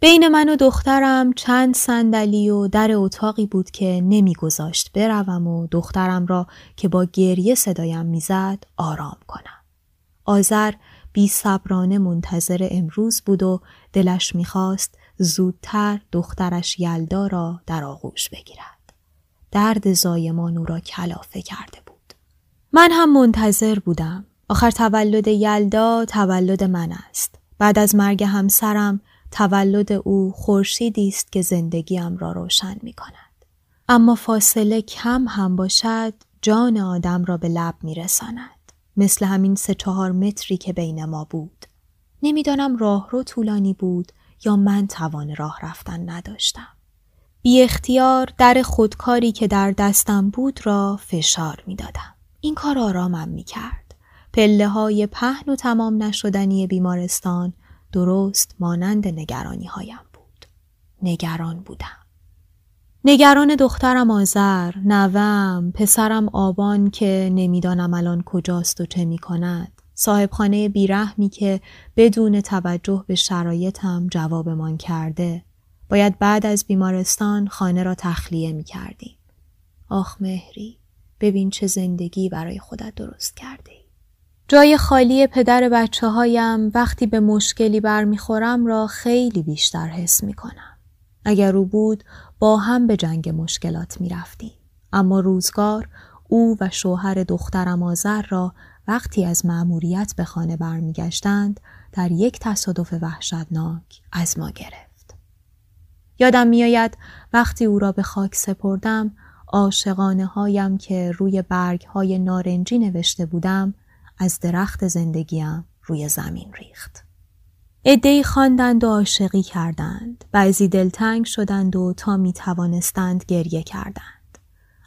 [0.00, 6.26] بین من و دخترم چند صندلی و در اتاقی بود که نمیگذاشت بروم و دخترم
[6.26, 9.60] را که با گریه صدایم می‌زد آرام کنم.
[10.24, 10.72] آذر
[11.12, 13.60] بی صبرانه منتظر امروز بود و
[13.92, 18.92] دلش می‌خواست زودتر دخترش یلدا را در آغوش بگیرد.
[19.50, 22.14] درد زایمان او را کلافه کرده بود.
[22.72, 24.26] من هم منتظر بودم.
[24.50, 27.34] آخر تولد یلدا تولد من است.
[27.58, 33.44] بعد از مرگ همسرم تولد او خورشیدی است که زندگیم را روشن می کند.
[33.88, 38.72] اما فاصله کم هم باشد جان آدم را به لب می رساند.
[38.96, 41.66] مثل همین سه چهار متری که بین ما بود.
[42.22, 44.12] نمی‌دانم راه رو طولانی بود
[44.44, 46.68] یا من توان راه رفتن نداشتم.
[47.42, 52.14] بی اختیار در خودکاری که در دستم بود را فشار می دادم.
[52.40, 53.89] این کار آرامم می کرد.
[54.32, 57.52] پله های پهن و تمام نشدنی بیمارستان
[57.92, 60.46] درست مانند نگرانی هایم بود.
[61.02, 61.86] نگران بودم.
[63.04, 69.72] نگران دخترم آذر، نوم، پسرم آبان که نمی‌دانم الان کجاست و چه می کند.
[69.94, 71.60] صاحب خانه بیرحمی که
[71.96, 75.44] بدون توجه به شرایطم جوابمان کرده.
[75.88, 79.16] باید بعد از بیمارستان خانه را تخلیه می کردیم.
[79.88, 80.78] آخ مهری،
[81.20, 83.79] ببین چه زندگی برای خودت درست کرده.
[84.50, 90.78] جای خالی پدر بچه هایم وقتی به مشکلی برمیخورم را خیلی بیشتر حس می کنم.
[91.24, 92.04] اگر او بود
[92.38, 94.52] با هم به جنگ مشکلات می رفتیم.
[94.92, 95.88] اما روزگار
[96.28, 98.54] او و شوهر دخترم آذر را
[98.88, 101.60] وقتی از مأموریت به خانه برمیگشتند
[101.92, 105.14] در یک تصادف وحشتناک از ما گرفت.
[106.18, 106.96] یادم میآید
[107.32, 109.10] وقتی او را به خاک سپردم
[109.48, 113.74] عاشقانه هایم که روی برگ های نارنجی نوشته بودم
[114.22, 117.04] از درخت زندگیم روی زمین ریخت.
[117.84, 120.24] ادهی خواندند و عاشقی کردند.
[120.32, 124.38] بعضی دلتنگ شدند و تا می توانستند گریه کردند.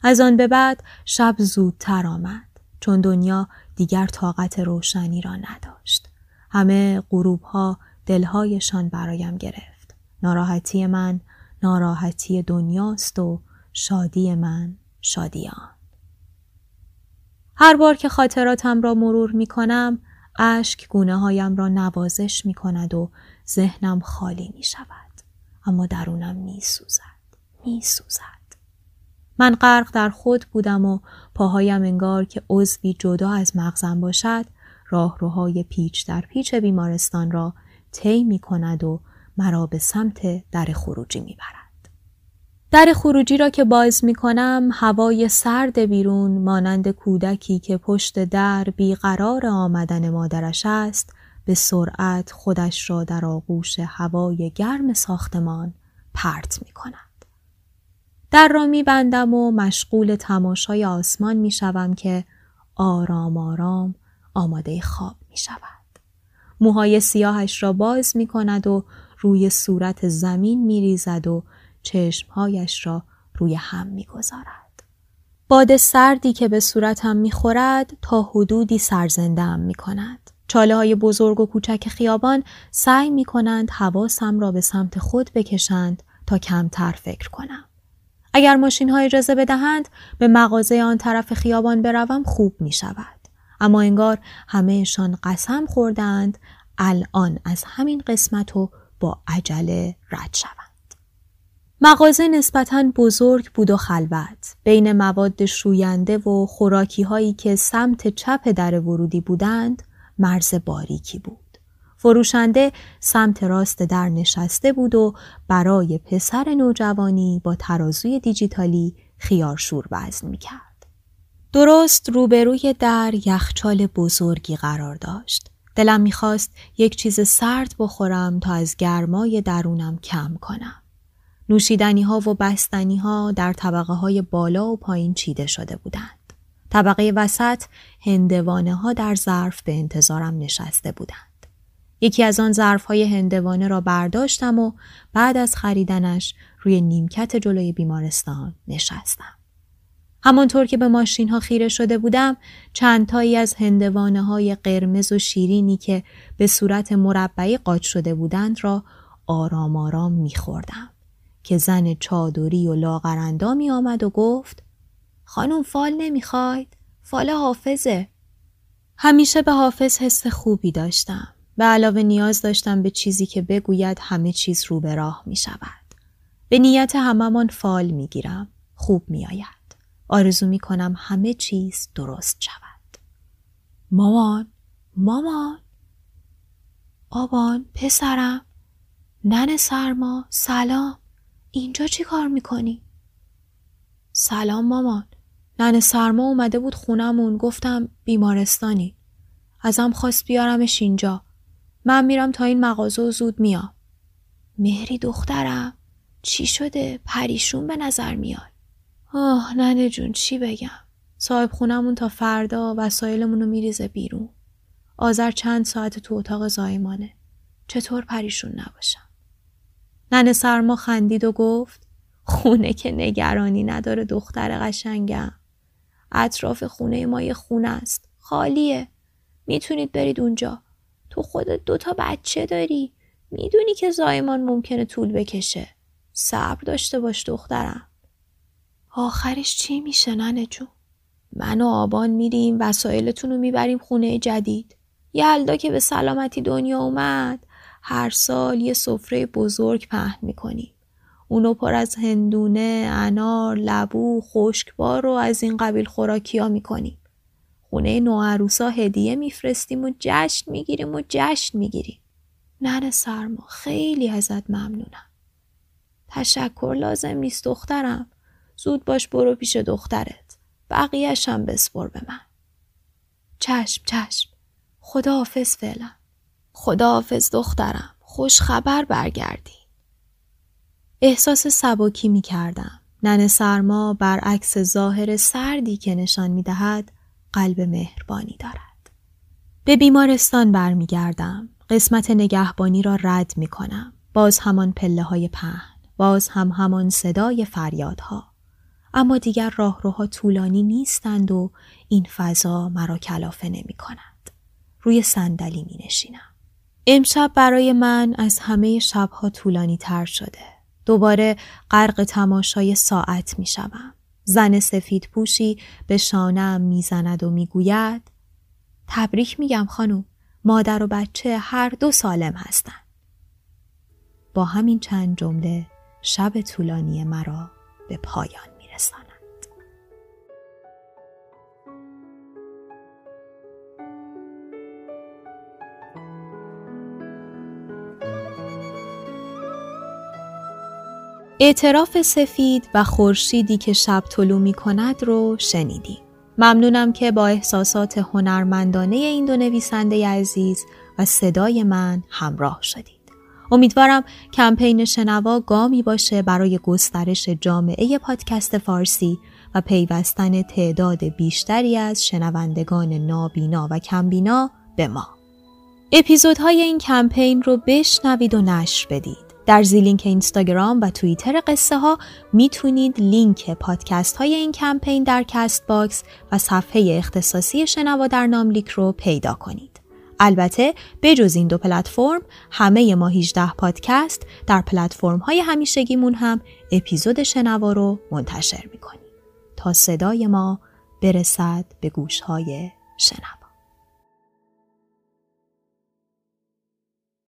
[0.03, 2.47] از آن به بعد شب زودتر آمد
[2.79, 6.09] چون دنیا دیگر طاقت روشنی را نداشت.
[6.49, 9.95] همه غروب ها دلهایشان برایم گرفت.
[10.23, 11.19] ناراحتی من
[11.63, 13.41] ناراحتی دنیاست و
[13.73, 15.72] شادی من شادی آن
[17.65, 19.99] هر بار که خاطراتم را مرور می کنم
[20.39, 23.11] اشک گونه هایم را نوازش می کند و
[23.49, 25.21] ذهنم خالی می شود.
[25.65, 27.01] اما درونم می سوزد.
[27.65, 28.21] می سوزد.
[29.39, 30.99] من غرق در خود بودم و
[31.35, 34.45] پاهایم انگار که عضوی جدا از مغزم باشد
[34.89, 37.53] راهروهای پیچ در پیچ بیمارستان را
[37.91, 39.01] طی می کند و
[39.37, 41.62] مرا به سمت در خروجی می برد.
[42.73, 48.63] در خروجی را که باز می کنم هوای سرد بیرون مانند کودکی که پشت در
[48.63, 51.13] بیقرار آمدن مادرش است
[51.45, 55.73] به سرعت خودش را در آغوش هوای گرم ساختمان
[56.13, 57.25] پرت می کند.
[58.31, 62.25] در را می بندم و مشغول تماشای آسمان می شوم که
[62.75, 63.95] آرام آرام
[64.33, 65.99] آماده خواب می شود.
[66.59, 68.85] موهای سیاهش را باز می کند و
[69.19, 71.43] روی صورت زمین می ریزد و
[71.83, 73.03] چشمهایش را
[73.37, 74.83] روی هم می‌گذارد.
[75.47, 80.29] باد سردی که به صورتم می‌خورد تا حدودی سرزندم می کند.
[80.47, 86.03] چاله های بزرگ و کوچک خیابان سعی می کنند حواسم را به سمت خود بکشند
[86.27, 87.65] تا کمتر فکر کنم.
[88.33, 93.27] اگر ماشین های اجازه بدهند به مغازه آن طرف خیابان بروم خوب می شود.
[93.59, 96.37] اما انگار همهشان قسم خوردند
[96.77, 100.72] الان از همین قسمت و با عجله رد شوند.
[101.85, 108.49] مغازه نسبتا بزرگ بود و خلوت بین مواد شوینده و خوراکی هایی که سمت چپ
[108.49, 109.83] در ورودی بودند
[110.19, 111.57] مرز باریکی بود.
[111.97, 115.13] فروشنده سمت راست در نشسته بود و
[115.47, 120.85] برای پسر نوجوانی با ترازوی دیجیتالی خیارشور وزن می کرد.
[121.53, 125.51] درست روبروی در یخچال بزرگی قرار داشت.
[125.75, 130.82] دلم می‌خواست یک چیز سرد بخورم تا از گرمای درونم کم کنم.
[131.49, 136.33] نوشیدنی ها و بستنی ها در طبقه های بالا و پایین چیده شده بودند.
[136.69, 137.63] طبقه وسط
[138.01, 141.47] هندوانه ها در ظرف به انتظارم نشسته بودند.
[142.01, 144.71] یکی از آن ظرف های هندوانه را برداشتم و
[145.13, 149.33] بعد از خریدنش روی نیمکت جلوی بیمارستان نشستم.
[150.23, 152.37] همانطور که به ماشین ها خیره شده بودم
[152.73, 156.03] چند تایی از هندوانه های قرمز و شیرینی که
[156.37, 158.83] به صورت مربعی قاچ شده بودند را
[159.27, 160.92] آرام آرام می خوردم.
[161.43, 164.63] که زن چادری و لاغرندامی آمد و گفت
[165.25, 168.07] خانم فال نمی‌خواید؟ فال حافظه.
[168.97, 171.27] همیشه به حافظ حس خوبی داشتم.
[171.57, 175.83] به علاوه نیاز داشتم به چیزی که بگوید همه چیز رو به راه می شود.
[176.49, 178.47] به نیت هممان فال می گیرم.
[178.75, 179.75] خوب می آید.
[180.07, 182.97] آرزو می کنم همه چیز درست شود.
[183.91, 184.47] مامان،
[184.97, 185.59] مامان،
[187.09, 188.45] آبان، پسرم،
[189.23, 190.97] نن سرما، سلام.
[191.55, 192.81] اینجا چی کار می‌کنی؟
[194.11, 195.07] سلام مامان.
[195.59, 198.95] ننه سرما اومده بود خونمون گفتم بیمارستانی.
[199.61, 201.23] ازم خواست بیارمش اینجا.
[201.85, 203.73] من میرم تا این مغازه و زود میام.
[204.57, 205.73] مهری دخترم
[206.21, 208.51] چی شده؟ پریشون به نظر میاد.
[209.13, 210.69] آه ننه جون چی بگم؟
[211.17, 214.29] صاحب خونمون تا فردا وسایلمون رو میریزه بیرون.
[214.97, 217.13] آذر چند ساعت تو اتاق زایمانه.
[217.67, 219.12] چطور پریشون نباشم؟
[220.11, 221.87] ننه سرما خندید و گفت
[222.23, 225.31] خونه که نگرانی نداره دختر قشنگم.
[226.11, 228.09] اطراف خونه ما یه خونه است.
[228.19, 228.87] خالیه.
[229.47, 230.61] می‌تونید برید اونجا.
[231.09, 232.93] تو خودت دوتا بچه داری.
[233.31, 235.67] می‌دونی که زایمان ممکنه طول بکشه.
[236.13, 237.87] صبر داشته باش دخترم
[238.95, 240.67] آخرش چی میشه ننه جون
[241.35, 244.75] من و آبان میریم وسایلتون رو می‌بریم خونه جدید
[245.13, 247.45] یلدا که به سلامتی دنیا اومد
[247.85, 250.73] هر سال یه سفره بزرگ پهن می‌کنیم
[251.27, 256.97] اونو پر از هندونه، انار، لبو، خشکبار رو از این قبیل خوراکی ها می‌کنیم.
[257.69, 261.99] خونه نوعروسا هدیه میفرستیم و جشن می‌گیریم و جشن می‌گیریم.
[262.61, 265.09] ننه سرما خیلی ازت ممنونم.
[266.07, 268.09] تشکر لازم نیست دخترم.
[268.55, 270.37] زود باش برو پیش دخترت.
[270.69, 272.19] بقیهش هم بسپر به من.
[273.39, 274.29] چشم چشم.
[274.79, 275.89] خدا حافظ فعلا.
[276.53, 277.89] خدا حافظ دخترم.
[277.99, 279.51] خوش خبر برگردی.
[281.01, 282.79] احساس سبکی می کردم.
[283.03, 286.91] نن سرما برعکس ظاهر سردی که نشان می دهد
[287.33, 288.89] قلب مهربانی دارد.
[289.65, 291.49] به بیمارستان برمیگردم.
[291.69, 293.93] قسمت نگهبانی را رد می کنم.
[294.13, 295.73] باز همان پله های پهن.
[295.97, 298.33] باز هم همان صدای فریادها.
[298.93, 301.51] اما دیگر راهروها طولانی نیستند و
[301.87, 304.29] این فضا مرا کلافه نمی کند.
[304.81, 306.32] روی صندلی می نشینم.
[306.87, 310.43] امشب برای من از همه شبها طولانی تر شده.
[310.85, 311.35] دوباره
[311.71, 313.93] غرق تماشای ساعت می شوم.
[314.23, 315.57] زن سفید پوشی
[315.87, 318.11] به شانم می‌زند و می‌گوید
[318.87, 320.05] تبریک میگم خانم
[320.43, 322.83] مادر و بچه هر دو سالم هستند.
[324.33, 325.65] با همین چند جمله
[326.01, 327.51] شب طولانی مرا
[327.89, 329.12] به پایان میرساند.
[341.45, 345.97] اعتراف سفید و خورشیدی که شب طلو می کند رو شنیدیم.
[346.37, 350.65] ممنونم که با احساسات هنرمندانه این دو نویسنده عزیز
[350.99, 352.99] و صدای من همراه شدید.
[353.51, 359.19] امیدوارم کمپین شنوا گامی باشه برای گسترش جامعه پادکست فارسی
[359.55, 365.07] و پیوستن تعداد بیشتری از شنوندگان نابینا و کمبینا به ما.
[365.91, 369.32] اپیزودهای این کمپین رو بشنوید و نشر بدید.
[369.45, 371.97] در زیلینک اینستاگرام و توییتر قصه ها
[372.33, 378.69] می‌تونید لینک پادکست های این کمپین در کست باکس و صفحه اختصاصی شنوا در ناملیک
[378.69, 379.79] رو پیدا کنید.
[380.19, 382.21] البته بجز این دو پلتفرم
[382.51, 386.41] همه ما 18 پادکست در پلتفرم های همیشگیمون هم
[386.71, 389.01] اپیزود شنوا رو منتشر می‌کنیم
[389.55, 390.59] تا صدای ما
[391.01, 393.42] برسد به گوش های شنوا.